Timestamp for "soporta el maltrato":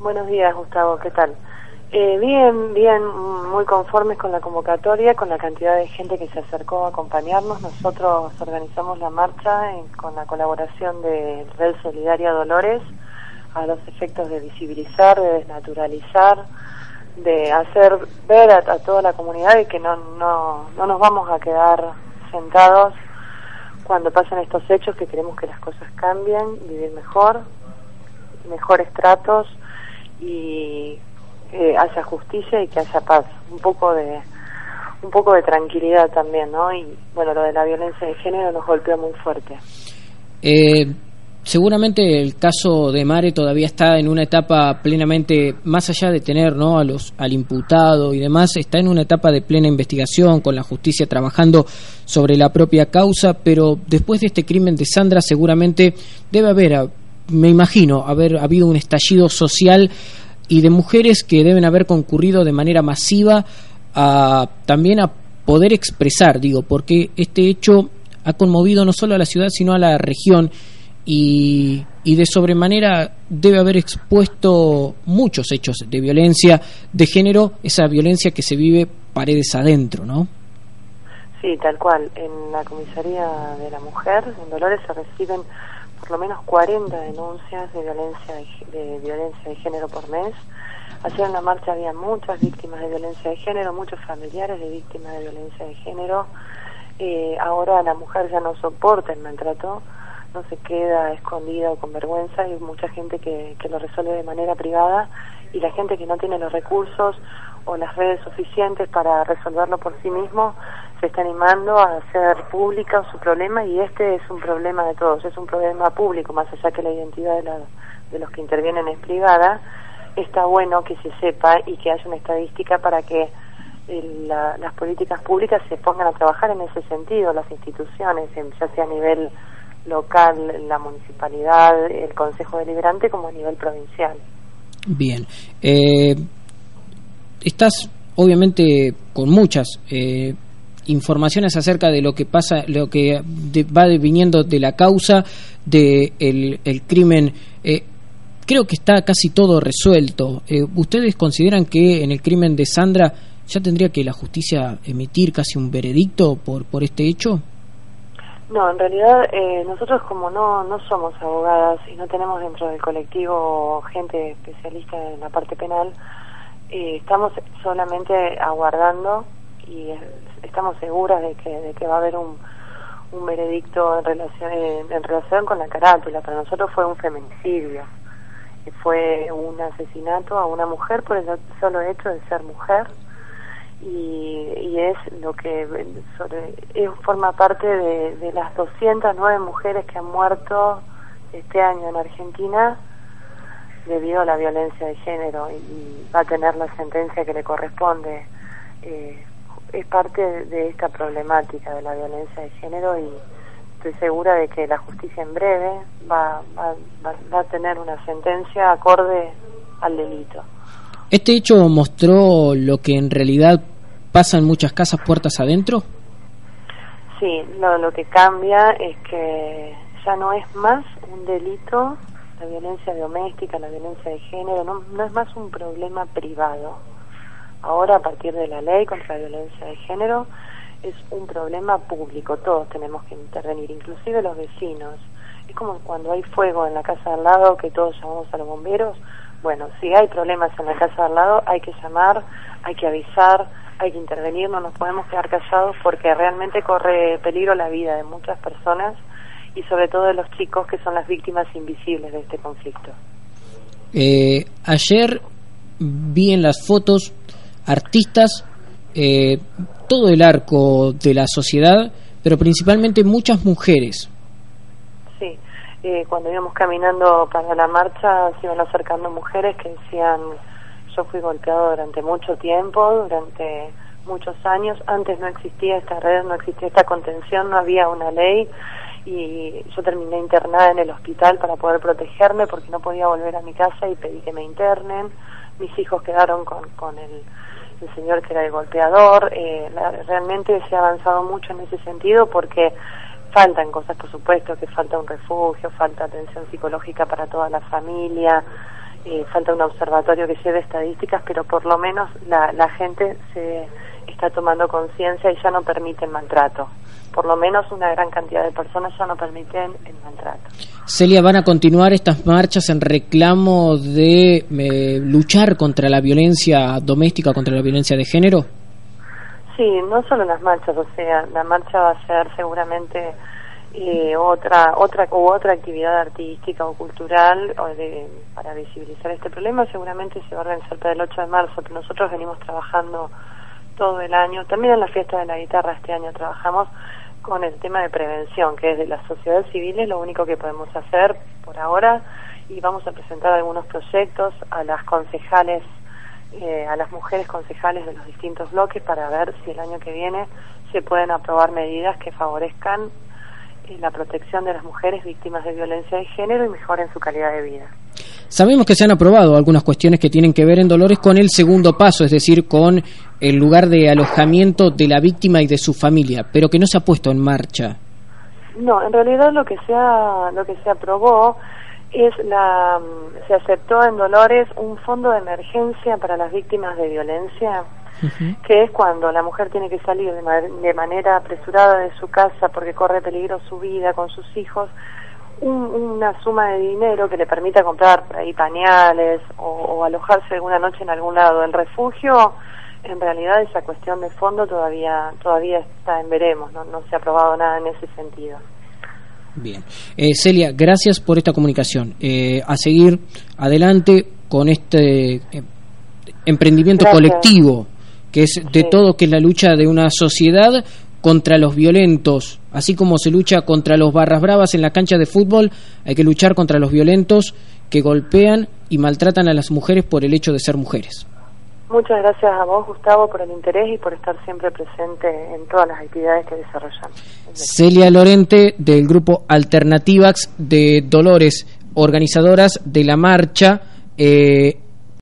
98.56-99.82